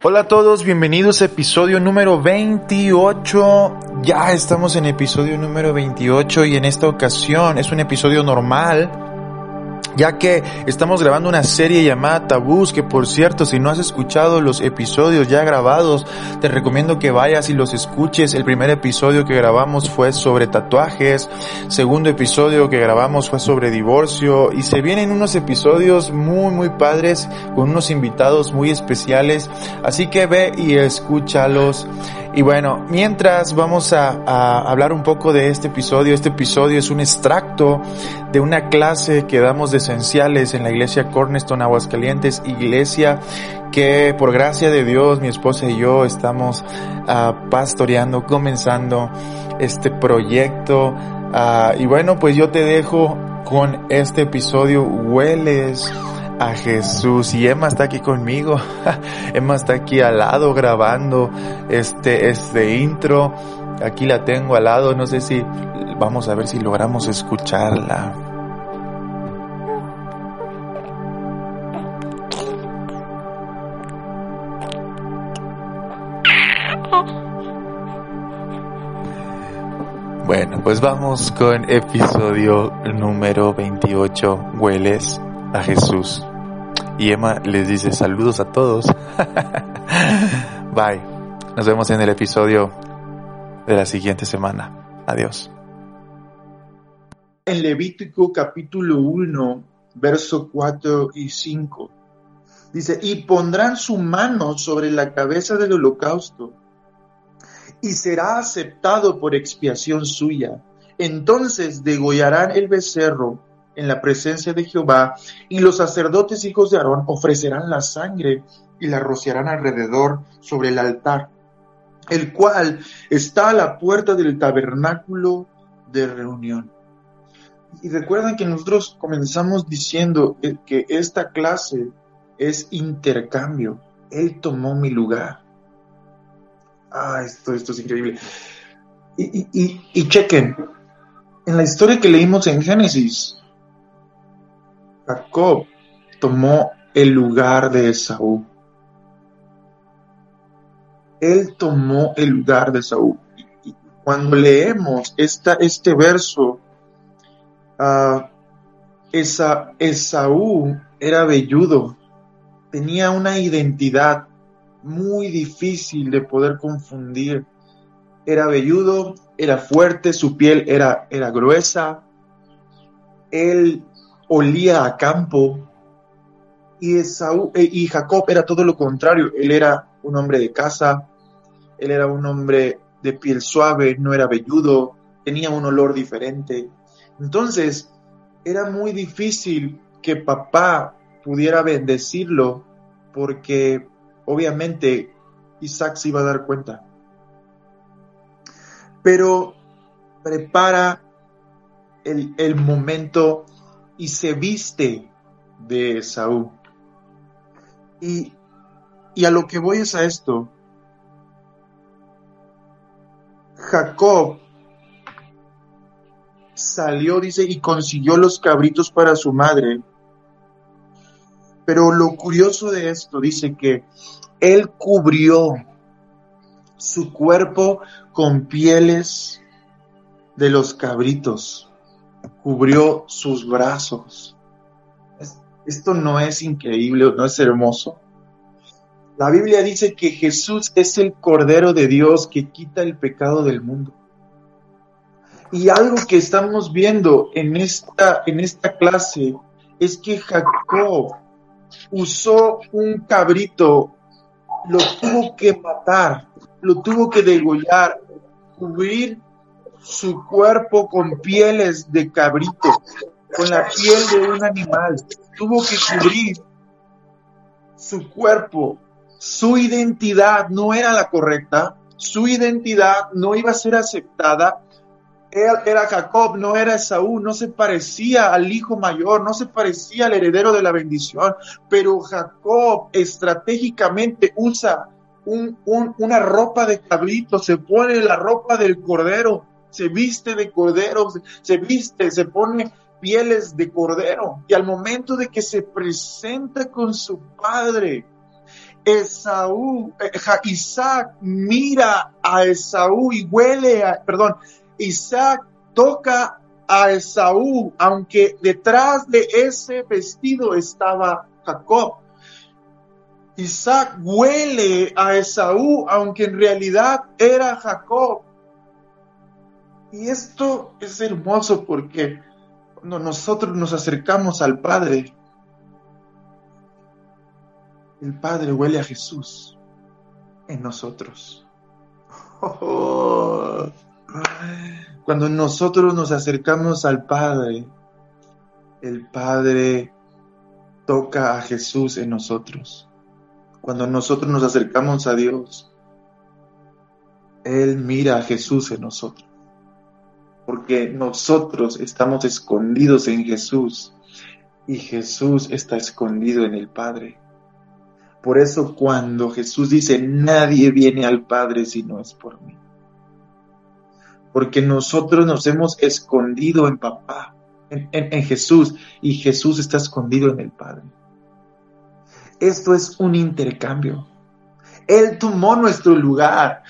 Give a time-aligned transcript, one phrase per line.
[0.00, 4.02] Hola a todos, bienvenidos a episodio número 28.
[4.02, 9.07] Ya estamos en episodio número 28 y en esta ocasión es un episodio normal
[9.98, 14.40] ya que estamos grabando una serie llamada Tabús, que por cierto, si no has escuchado
[14.40, 16.06] los episodios ya grabados,
[16.40, 18.34] te recomiendo que vayas y los escuches.
[18.34, 21.28] El primer episodio que grabamos fue sobre tatuajes,
[21.66, 27.28] segundo episodio que grabamos fue sobre divorcio y se vienen unos episodios muy muy padres
[27.56, 29.50] con unos invitados muy especiales,
[29.82, 31.88] así que ve y escúchalos.
[32.38, 34.10] Y bueno, mientras vamos a,
[34.60, 37.82] hablar un poco de este episodio, este episodio es un extracto
[38.30, 43.18] de una clase que damos de esenciales en la iglesia Cornerstone Aguascalientes, iglesia
[43.72, 46.64] que por gracia de Dios mi esposa y yo estamos
[47.08, 49.10] uh, pastoreando, comenzando
[49.58, 50.90] este proyecto.
[50.90, 55.92] Uh, y bueno, pues yo te dejo con este episodio, hueles
[56.38, 57.34] a Jesús.
[57.34, 58.56] Y Emma está aquí conmigo.
[59.34, 61.30] Emma está aquí al lado grabando
[61.68, 63.34] este, este intro.
[63.82, 64.94] Aquí la tengo al lado.
[64.94, 65.44] No sé si
[65.98, 68.14] vamos a ver si logramos escucharla.
[80.28, 85.18] Bueno, pues vamos con episodio número 28, Hueles
[85.54, 86.27] a Jesús.
[86.98, 88.86] Y Emma les dice saludos a todos.
[90.74, 91.00] Bye.
[91.56, 92.72] Nos vemos en el episodio
[93.66, 95.04] de la siguiente semana.
[95.06, 95.48] Adiós.
[97.44, 101.90] En Levítico capítulo 1, verso 4 y 5.
[102.72, 106.52] Dice, y pondrán su mano sobre la cabeza del holocausto
[107.80, 110.62] y será aceptado por expiación suya.
[110.98, 113.38] Entonces degollarán el becerro
[113.78, 115.14] en la presencia de Jehová,
[115.48, 118.42] y los sacerdotes hijos de Aarón ofrecerán la sangre
[118.80, 121.28] y la rociarán alrededor sobre el altar,
[122.10, 125.46] el cual está a la puerta del tabernáculo
[125.92, 126.72] de reunión.
[127.80, 130.36] Y recuerden que nosotros comenzamos diciendo
[130.66, 131.88] que esta clase
[132.36, 133.78] es intercambio.
[134.10, 135.40] Él tomó mi lugar.
[136.90, 138.18] Ah, esto, esto es increíble.
[139.16, 140.56] Y, y, y, chequen,
[141.46, 143.37] en la historia que leímos en Génesis,
[145.08, 145.64] Jacob
[146.20, 148.44] tomó el lugar de Esaú.
[151.20, 153.18] Él tomó el lugar de Esaú.
[153.64, 153.74] Y
[154.04, 156.60] cuando leemos esta, este verso,
[157.78, 158.20] uh,
[159.10, 161.96] esa, Esaú era velludo,
[162.70, 164.26] tenía una identidad
[164.82, 167.46] muy difícil de poder confundir.
[168.26, 172.02] Era velludo, era fuerte, su piel era, era gruesa,
[173.30, 173.82] él
[174.28, 175.68] olía a campo
[176.80, 181.08] y, Esaú, y Jacob era todo lo contrario, él era un hombre de casa,
[181.76, 184.94] él era un hombre de piel suave, no era velludo,
[185.24, 186.68] tenía un olor diferente.
[187.18, 187.92] Entonces,
[188.44, 192.64] era muy difícil que papá pudiera bendecirlo
[193.12, 193.88] porque
[194.24, 195.12] obviamente
[195.60, 196.84] Isaac se iba a dar cuenta.
[199.02, 199.54] Pero
[200.22, 201.02] prepara
[202.04, 203.44] el, el momento
[203.98, 205.10] y se viste
[205.66, 206.50] de Esaú.
[208.00, 208.32] Y,
[209.14, 210.48] y a lo que voy es a esto.
[213.56, 214.38] Jacob
[216.54, 219.80] salió, dice, y consiguió los cabritos para su madre.
[221.64, 223.84] Pero lo curioso de esto dice que
[224.40, 225.54] él cubrió
[226.76, 227.80] su cuerpo
[228.12, 229.42] con pieles
[230.36, 231.67] de los cabritos,
[232.48, 234.34] cubrió sus brazos.
[235.66, 237.98] Esto no es increíble, no es hermoso.
[239.18, 243.60] La Biblia dice que Jesús es el Cordero de Dios que quita el pecado del
[243.60, 243.92] mundo.
[245.52, 249.36] Y algo que estamos viendo en esta, en esta clase
[249.78, 251.16] es que Jacob
[251.90, 253.94] usó un cabrito,
[254.70, 256.28] lo tuvo que matar,
[256.62, 258.00] lo tuvo que degollar,
[258.58, 259.20] cubrir
[259.88, 262.82] su cuerpo con pieles de cabrito,
[263.34, 264.96] con la piel de un animal.
[265.36, 266.36] Tuvo que cubrir
[267.74, 268.78] su cuerpo.
[269.18, 274.60] Su identidad no era la correcta, su identidad no iba a ser aceptada.
[275.30, 280.06] Él era Jacob, no era Esaú, no se parecía al hijo mayor, no se parecía
[280.06, 281.34] al heredero de la bendición,
[281.68, 284.88] pero Jacob estratégicamente usa
[285.24, 290.50] un, un, una ropa de cabrito, se pone la ropa del cordero, se viste de
[290.50, 291.08] cordero,
[291.42, 294.44] se, viste, se pone pieles de cordero.
[294.48, 298.04] Y al momento de que se presenta con su padre,
[298.84, 300.10] Esaú, eh,
[300.44, 304.36] Isaac mira a Esaú y huele, a, perdón,
[304.78, 311.94] Isaac toca a Esaú, aunque detrás de ese vestido estaba Jacob.
[313.36, 318.22] Isaac huele a Esaú, aunque en realidad era Jacob.
[319.92, 322.20] Y esto es hermoso porque
[322.74, 325.14] cuando nosotros nos acercamos al Padre,
[328.00, 329.58] el Padre huele a Jesús
[330.46, 331.46] en nosotros.
[335.04, 337.66] Cuando nosotros nos acercamos al Padre,
[338.82, 339.92] el Padre
[340.86, 342.88] toca a Jesús en nosotros.
[343.60, 345.74] Cuando nosotros nos acercamos a Dios,
[347.44, 349.28] Él mira a Jesús en nosotros.
[350.48, 353.92] Porque nosotros estamos escondidos en Jesús
[354.66, 357.18] y Jesús está escondido en el Padre.
[358.22, 362.56] Por eso cuando Jesús dice, nadie viene al Padre si no es por mí
[364.38, 367.34] porque nosotros nos hemos escondido en papá,
[367.70, 370.84] en, Jesús, y Jesús está escondido en el Padre.
[372.38, 374.06] Esto es un intercambio.
[374.88, 376.62] Él tomó nuestro lugar.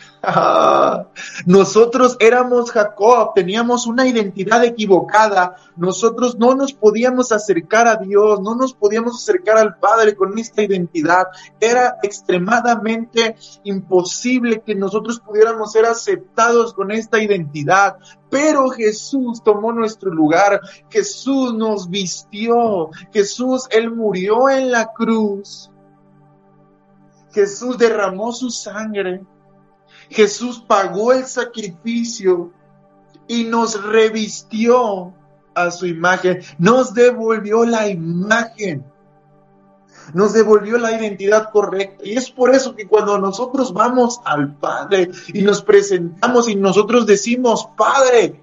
[1.46, 5.54] Nosotros éramos Jacob, teníamos una identidad equivocada.
[5.76, 10.62] Nosotros no nos podíamos acercar a Dios, no nos podíamos acercar al Padre con esta
[10.62, 11.28] identidad.
[11.60, 17.98] Era extremadamente imposible que nosotros pudiéramos ser aceptados con esta identidad.
[18.30, 20.60] Pero Jesús tomó nuestro lugar,
[20.90, 25.70] Jesús nos vistió, Jesús, Él murió en la cruz
[27.32, 29.22] Jesús derramó su sangre,
[30.10, 32.52] Jesús pagó el sacrificio
[33.26, 35.12] y nos revistió
[35.54, 38.84] a su imagen, nos devolvió la imagen,
[40.14, 42.04] nos devolvió la identidad correcta.
[42.04, 47.06] Y es por eso que cuando nosotros vamos al Padre y nos presentamos y nosotros
[47.06, 48.42] decimos, Padre,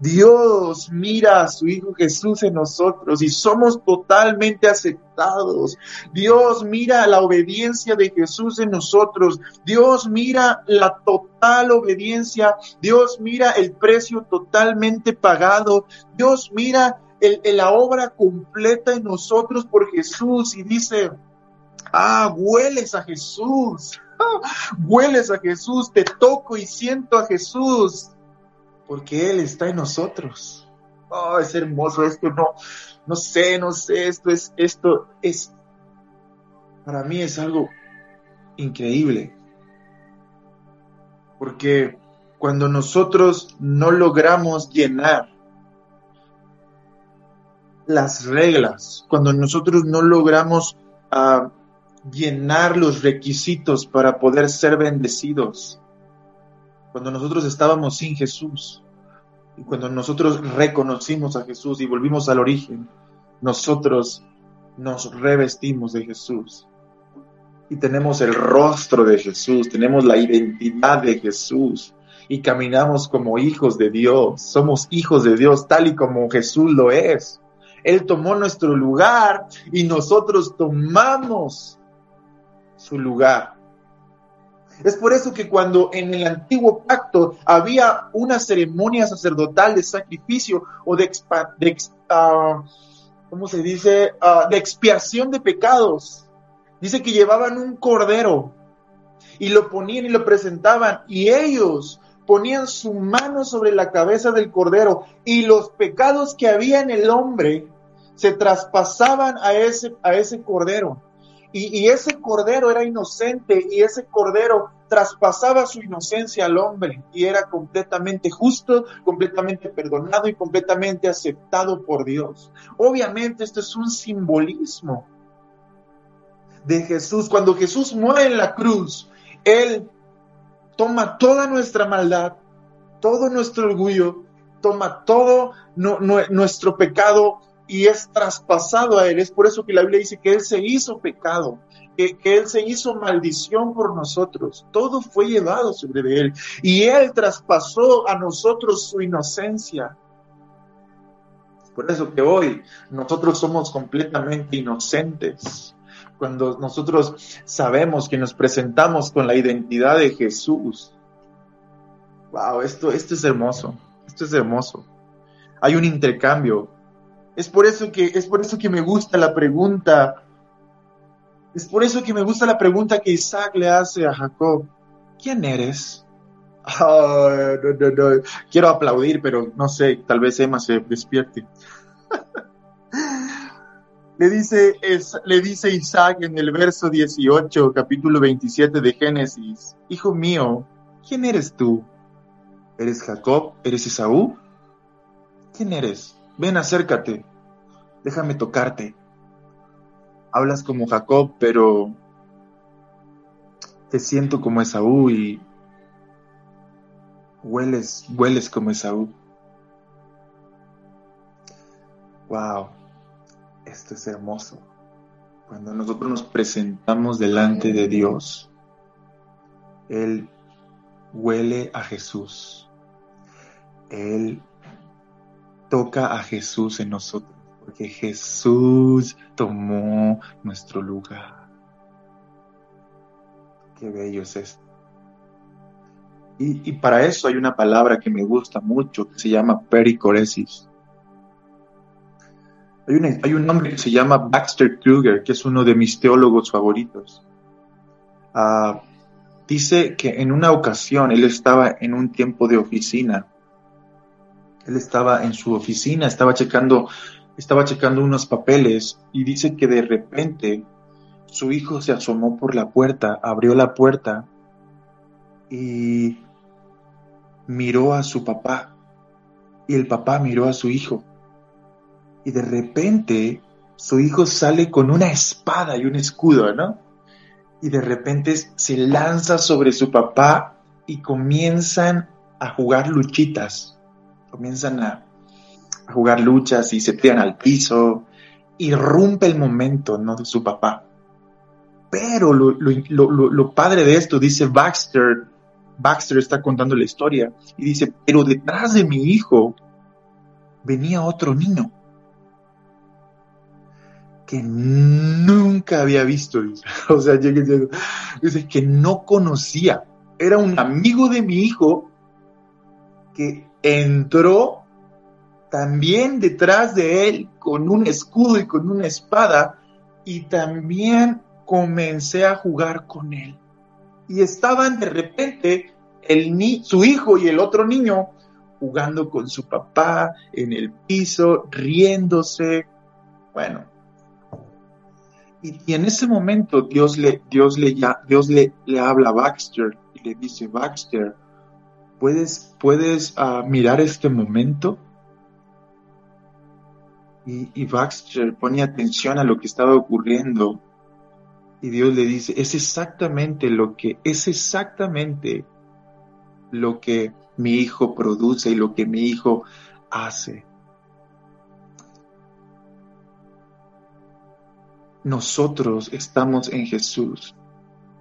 [0.00, 5.76] Dios mira a su Hijo Jesús en nosotros y somos totalmente aceptados.
[6.14, 9.38] Dios mira la obediencia de Jesús en nosotros.
[9.66, 12.56] Dios mira la total obediencia.
[12.80, 15.86] Dios mira el precio totalmente pagado.
[16.16, 16.98] Dios mira
[17.44, 21.10] la obra completa en nosotros por Jesús y dice,
[21.92, 24.00] ah, hueles a Jesús.
[24.86, 28.10] hueles a Jesús, te toco y siento a Jesús
[28.90, 30.68] porque Él está en nosotros.
[31.10, 32.54] Oh, es hermoso esto, no,
[33.06, 35.54] no sé, no sé, esto es, esto es,
[36.84, 37.68] para mí es algo
[38.56, 39.32] increíble.
[41.38, 42.00] Porque
[42.36, 45.28] cuando nosotros no logramos llenar
[47.86, 50.76] las reglas, cuando nosotros no logramos
[51.12, 51.52] ah,
[52.10, 55.79] llenar los requisitos para poder ser bendecidos,
[56.92, 58.82] cuando nosotros estábamos sin Jesús
[59.56, 62.88] y cuando nosotros reconocimos a Jesús y volvimos al origen,
[63.40, 64.24] nosotros
[64.76, 66.66] nos revestimos de Jesús
[67.70, 71.94] y tenemos el rostro de Jesús, tenemos la identidad de Jesús
[72.28, 76.90] y caminamos como hijos de Dios, somos hijos de Dios tal y como Jesús lo
[76.90, 77.40] es.
[77.84, 81.78] Él tomó nuestro lugar y nosotros tomamos
[82.76, 83.59] su lugar.
[84.84, 90.64] Es por eso que cuando en el antiguo pacto había una ceremonia sacerdotal de sacrificio
[90.84, 91.10] o de,
[92.08, 92.62] ah,
[93.28, 94.12] ¿cómo se dice?
[94.20, 96.24] Ah, de expiación de pecados,
[96.80, 98.52] dice que llevaban un cordero
[99.38, 104.50] y lo ponían y lo presentaban y ellos ponían su mano sobre la cabeza del
[104.50, 107.66] cordero y los pecados que había en el hombre
[108.14, 111.02] se traspasaban a ese, a ese cordero.
[111.52, 117.48] Y, ese cordero era inocente y ese cordero traspasaba su inocencia al hombre y era
[117.48, 122.50] completamente justo, completamente perdonado y completamente aceptado por Dios.
[122.76, 125.06] Obviamente esto es un simbolismo
[126.64, 127.28] de Jesús.
[127.28, 129.08] Cuando Jesús muere en la cruz,
[129.44, 129.88] Él
[130.76, 132.34] toma toda nuestra maldad,
[133.00, 134.24] todo nuestro orgullo,
[134.60, 139.20] toma todo nuestro pecado y es traspasado a Él.
[139.20, 141.60] Es por eso que la Biblia dice que Él se hizo pecado,
[142.18, 144.66] que, Él se hizo maldición por nosotros.
[144.70, 149.96] Todo fue llevado sobre Él y Él traspasó a nosotros su inocencia.
[151.74, 155.74] Por eso que hoy nosotros somos completamente inocentes.
[156.18, 157.14] Cuando nosotros
[157.44, 160.92] sabemos que nos presentamos con la identidad de Jesús.
[162.32, 163.74] Wow, esto, esto es hermoso.
[164.06, 164.84] Esto es hermoso.
[165.62, 166.68] Hay un intercambio
[167.36, 170.24] es por eso que, es por eso que me gusta la pregunta,
[171.54, 174.66] Es por eso que me gusta la pregunta que Isaac le hace a Jacob.
[175.20, 176.06] ¿Quién eres?
[178.50, 181.46] Quiero aplaudir, pero no sé, tal vez Emma se despierte.
[184.18, 184.74] le, dice,
[185.24, 190.66] le dice Isaac en el verso 18, capítulo 27 de Génesis, Hijo mío,
[191.06, 191.84] ¿quién eres tú?
[192.78, 193.54] ¿Eres Jacob?
[193.64, 194.36] ¿Eres Esaú?
[195.56, 196.16] ¿Quién eres?
[196.38, 197.24] Ven, acércate.
[198.04, 198.94] Déjame tocarte.
[200.32, 201.92] Hablas como Jacob, pero
[203.90, 205.40] te siento como Esaú y
[207.42, 209.12] hueles, hueles como Esaú.
[212.28, 212.68] Wow,
[213.64, 214.58] esto es hermoso.
[215.48, 218.48] Cuando nosotros nos presentamos delante de Dios,
[219.88, 220.28] Él
[221.12, 222.68] huele a Jesús.
[223.90, 224.40] Él
[225.68, 227.32] toca a Jesús en nosotros,
[227.70, 231.48] porque Jesús tomó nuestro lugar.
[233.78, 234.60] Qué bello es esto.
[236.38, 240.68] Y, para eso hay una palabra que me gusta mucho, que se llama pericoresis.
[242.88, 246.50] Hay, hay un hombre que se llama Baxter Kruger, que es uno de mis teólogos
[246.50, 247.24] favoritos.
[248.34, 248.80] Ah,
[249.46, 253.26] dice que en una ocasión él estaba en un tiempo de oficina.
[254.66, 256.88] Él estaba en su oficina, estaba checando,
[257.40, 260.62] estaba checando unos papeles y dice que de repente
[261.24, 264.26] su hijo se asomó por la puerta, abrió la puerta
[265.48, 266.18] y
[267.46, 268.76] miró a su papá
[269.66, 271.02] y el papá miró a su hijo.
[272.26, 273.40] Y de repente
[273.76, 276.78] su hijo sale con una espada y un escudo, ¿no?
[277.62, 283.78] Y de repente se lanza sobre su papá y comienzan a jugar luchitas.
[284.30, 285.06] Comienzan a,
[285.90, 288.04] jugar luchas y se tiran al piso.
[288.58, 290.16] Y rompe el momento, ¿no?
[290.16, 290.84] De su papá.
[291.90, 295.24] Pero lo, lo padre de esto, dice Baxter,
[295.78, 299.56] Baxter está contando la historia y dice, pero detrás de mi hijo
[300.62, 301.72] venía otro niño
[304.30, 306.40] que nunca había visto.
[306.88, 309.82] O sea, dice que no conocía.
[310.20, 311.90] Era un amigo de mi hijo
[313.12, 314.59] que entró
[315.50, 319.58] también detrás de él con un escudo y con una espada
[320.04, 323.36] y también comencé a jugar con él
[324.10, 328.08] y estaban de repente el ni su hijo y el otro niño
[328.58, 332.66] jugando con su papá en el piso, riéndose.
[333.32, 333.64] Bueno.
[335.42, 337.76] Y, en ese momento Dios le, Dios le,
[338.08, 341.14] Dios le, le habla a Baxter y le dice, Baxter,
[342.00, 344.76] ¿puedes, puedes ah, mirar este momento?
[347.26, 350.60] Y, Baxter pone atención a lo que estaba ocurriendo
[351.62, 355.44] y Dios le dice, es exactamente lo que, es exactamente
[356.50, 359.44] lo que mi hijo produce y lo que mi hijo
[359.90, 360.44] hace.
[365.04, 367.34] Nosotros estamos en Jesús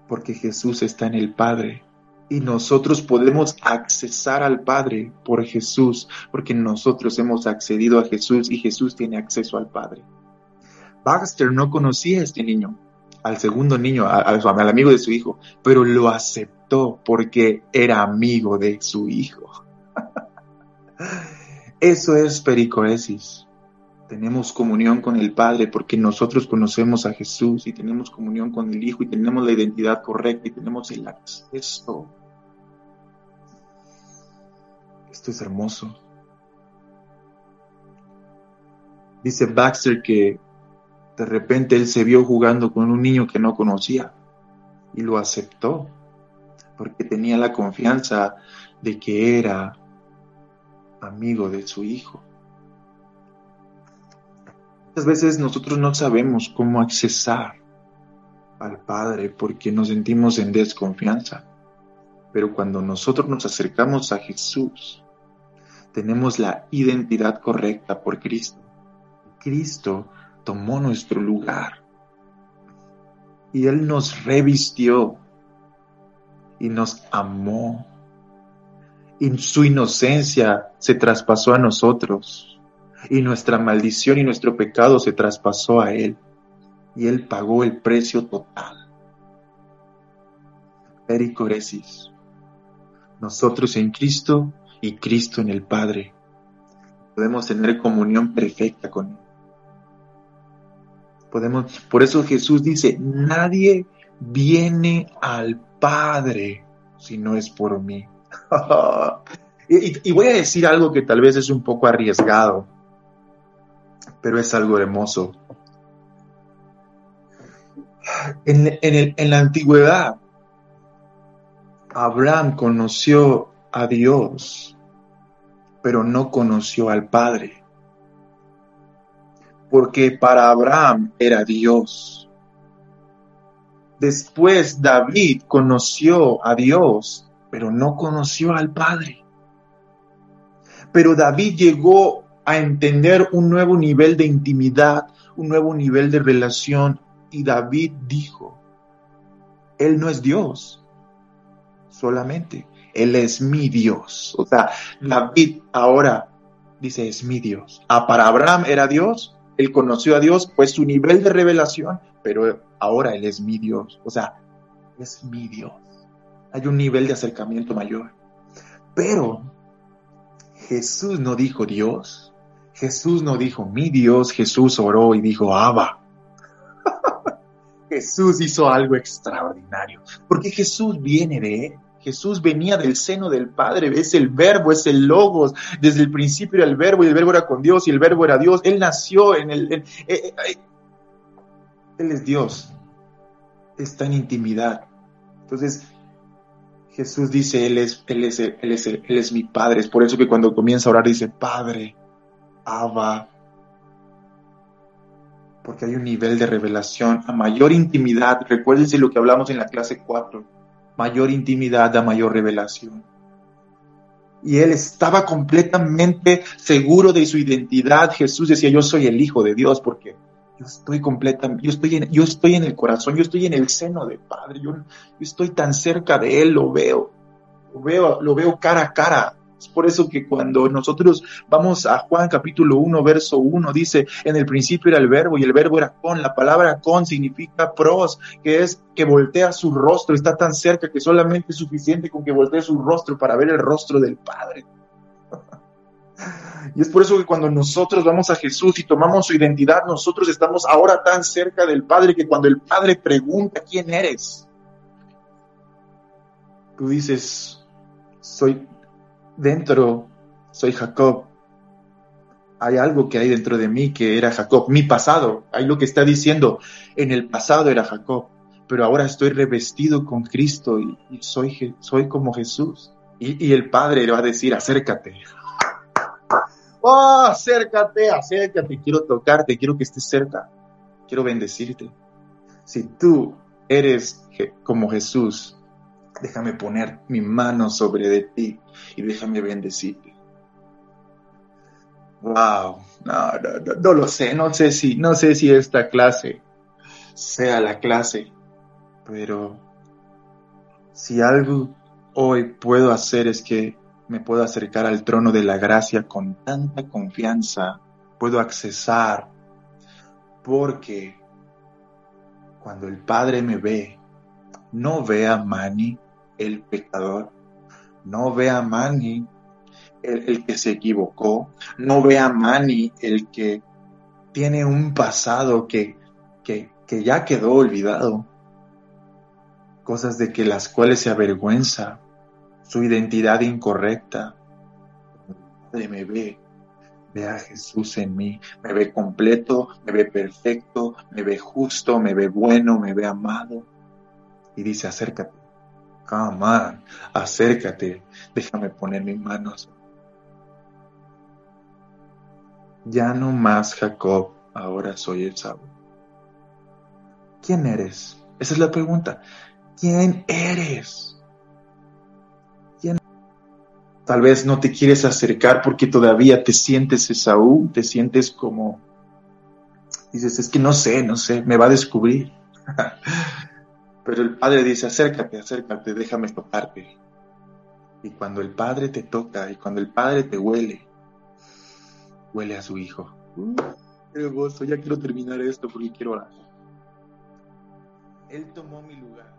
[0.08, 1.84] porque Jesús está en el Padre
[2.29, 8.57] y nosotros podemos accesar al Padre por Jesús porque nosotros hemos accedido a Jesús y
[8.57, 10.03] Jesús tiene acceso al Padre.
[11.03, 12.77] Baxter no conocía a este niño,
[13.24, 18.77] al segundo niño, al amigo de su hijo, pero lo aceptó porque era amigo de
[18.81, 19.65] su hijo.
[21.79, 23.48] Eso es pericoesis.
[24.09, 28.83] Tenemos comunión con el Padre porque nosotros conocemos a Jesús y tenemos comunión con el
[28.83, 32.07] Hijo y tenemos la identidad correcta y tenemos el acceso.
[35.12, 35.96] Esto es hermoso.
[39.24, 40.39] Dice Baxter que
[41.18, 44.13] de repente él se vio jugando con un niño que no conocía
[44.94, 45.89] y lo aceptó
[46.78, 48.36] porque tenía la confianza
[48.82, 49.78] de que era
[51.01, 52.22] amigo de su hijo.
[54.88, 57.56] Muchas veces nosotros no sabemos cómo accesar
[58.60, 61.49] al Padre porque nos sentimos en desconfianza.
[62.31, 65.03] Pero cuando nosotros nos acercamos a Jesús,
[65.91, 68.59] tenemos la identidad correcta por Cristo.
[69.39, 70.07] Cristo
[70.43, 71.83] tomó nuestro lugar.
[73.51, 75.17] Y Él nos revistió
[76.59, 77.88] y nos amó.
[79.19, 82.59] Y su inocencia se traspasó a nosotros.
[83.09, 86.15] Y nuestra maldición y nuestro pecado se traspasó a Él.
[86.95, 88.88] Y Él pagó el precio total.
[91.07, 92.12] Pericoresis.
[93.20, 96.14] Nosotros en Cristo y Cristo en el Padre.
[97.16, 99.30] Podemos tener comunión perfecta con Él
[101.32, 103.86] Podemos, por eso Jesús dice, nadie
[104.20, 106.66] viene al Padre
[106.98, 108.08] si no es por mí.
[109.70, 112.66] y, voy a decir algo que tal vez es un poco arriesgado,
[114.22, 115.34] pero es algo hermoso.
[118.46, 120.16] En, en, la antigüedad,
[121.93, 124.77] Abraham conoció a Dios,
[125.81, 127.63] pero no conoció al Padre.
[129.72, 132.29] Porque para Abraham era Dios.
[134.00, 139.24] Después David conoció a Dios, pero no conoció al Padre.
[140.91, 147.00] Pero David llegó a entender un nuevo nivel de intimidad, un nuevo nivel de relación.
[147.31, 148.60] Y David dijo,
[149.79, 150.79] Él no es Dios
[152.00, 154.36] solamente, Él es mi Dios.
[154.38, 154.70] O sea,
[155.01, 156.29] David ahora
[156.79, 157.84] dice, es mi Dios.
[157.88, 162.62] Ah, para Abraham era Dios, él conoció a Dios, pues su nivel de revelación, pero
[162.79, 164.00] ahora Él es mi Dios.
[164.06, 164.39] O sea,
[164.98, 165.74] es mi Dios.
[166.53, 168.10] Hay un nivel de acercamiento mayor.
[168.96, 169.41] Pero
[170.70, 172.34] Jesús no dijo Dios,
[172.74, 176.00] Jesús no dijo mi Dios, Jesús oró y dijo Abba.
[177.89, 181.74] Jesús hizo algo extraordinario, porque Jesús viene de él.
[182.00, 186.60] Jesús venía del seno del Padre, es el verbo, es el logos, desde el principio
[186.60, 188.79] era el verbo y el verbo era con Dios y el verbo era Dios, Él
[188.79, 189.72] nació en el...
[189.74, 190.34] Eh, eh,
[191.98, 192.72] él es Dios,
[193.77, 194.86] está en intimidad.
[195.41, 195.86] Entonces,
[196.91, 200.18] Jesús dice, Él es, él es, él es, él es mi Padre, es por eso
[200.18, 201.96] que cuando comienza a orar dice, Padre,
[202.63, 203.29] Abba.
[205.63, 208.41] Porque hay un nivel de revelación a mayor intimidad.
[208.48, 210.59] Recuérdense lo que hablamos en la clase 4.
[211.00, 213.01] Mayor intimidad a mayor revelación.
[214.44, 218.12] Y él estaba completamente seguro de su identidad.
[218.12, 220.18] Jesús decía, yo soy el Hijo de Dios porque
[220.60, 223.70] yo estoy completamente, yo estoy en, yo estoy en el corazón, yo estoy en el
[223.70, 224.84] seno del Padre, yo, yo
[225.22, 227.13] estoy tan cerca de Él, lo veo,
[227.74, 229.39] lo veo, lo veo cara a cara.
[229.59, 234.37] Es por eso que cuando nosotros vamos a Juan capítulo 1, verso 1, dice, en
[234.37, 236.22] el principio era el verbo y el verbo era con.
[236.22, 241.01] La palabra con significa pros, que es que voltea su rostro, está tan cerca que
[241.01, 244.65] solamente es suficiente con que voltee su rostro para ver el rostro del Padre.
[246.75, 250.27] Y es por eso que cuando nosotros vamos a Jesús y tomamos su identidad, nosotros
[250.27, 254.45] estamos ahora tan cerca del Padre que cuando el Padre pregunta quién eres,
[256.77, 257.65] tú dices,
[258.19, 258.67] soy
[259.40, 260.08] dentro
[260.52, 261.25] soy Jacob.
[262.60, 265.46] Hay algo que hay dentro de mí que era Jacob, mi pasado.
[265.52, 266.60] Hay lo que está diciendo,
[266.96, 268.28] en el pasado era Jacob,
[268.68, 272.94] pero ahora estoy revestido con Cristo y, soy, soy como Jesús.
[273.18, 275.14] Y, el Padre le va a decir, acércate.
[276.82, 280.50] Oh, acércate, acércate, quiero tocarte, quiero que estés cerca,
[281.08, 281.90] quiero bendecirte.
[282.64, 283.36] Si tú
[283.68, 284.25] eres
[284.64, 285.58] como Jesús,
[286.22, 288.60] déjame poner mi mano sobre de ti
[288.96, 290.14] y déjame bendecirte.
[292.22, 293.32] Wow, no,
[293.82, 296.42] no, lo sé, no sé si, no sé si esta clase
[297.14, 298.32] sea la clase,
[299.05, 299.58] pero
[300.92, 301.74] si algo
[302.14, 303.77] hoy puedo hacer es que
[304.10, 307.79] me puedo acercar al trono de la gracia con tanta confianza,
[308.18, 309.29] puedo accesar,
[310.44, 311.16] porque
[312.62, 313.98] cuando el Padre me ve,
[314.74, 315.98] no ve a Manny,
[316.40, 317.32] el pecador,
[318.06, 319.28] no ve a Manny
[320.02, 323.62] el, que se equivocó, no ve a Manny el que
[324.32, 325.98] tiene un pasado que,
[326.44, 328.25] que, que ya quedó olvidado,
[329.84, 332.00] cosas de que las cuales se avergüenza,
[332.64, 334.36] su identidad incorrecta.
[335.72, 336.40] Padre me ve,
[337.14, 342.14] ve a Jesús en mí, me ve completo, me ve perfecto, me ve justo, me
[342.14, 343.66] ve bueno, me ve amado.
[344.56, 345.39] Y dice, acércate,
[346.11, 348.01] On, acércate,
[348.33, 349.69] déjame poner mis manos.
[352.85, 355.59] Ya no más Jacob, ahora soy el Esaú.
[357.41, 358.17] ¿Quién eres?
[358.39, 359.22] Esa es la pregunta.
[359.79, 361.09] ¿Quién eres?
[364.09, 368.79] Tal vez no te quieres acercar porque todavía te sientes Esaú, te sientes como...
[370.11, 372.33] Dices, es que no sé, no sé, me va a descubrir.
[374.09, 376.98] Pero el Padre dice, acércate, acércate, déjame tocarte.
[378.01, 380.81] Y cuando el Padre te toca y cuando el Padre te huele,
[382.33, 383.15] huele a su Hijo.
[383.37, 383.55] Uh,
[384.11, 386.31] qué hermoso, ya quiero terminar esto porque quiero orar.
[388.29, 389.31] Él tomó mi lugar.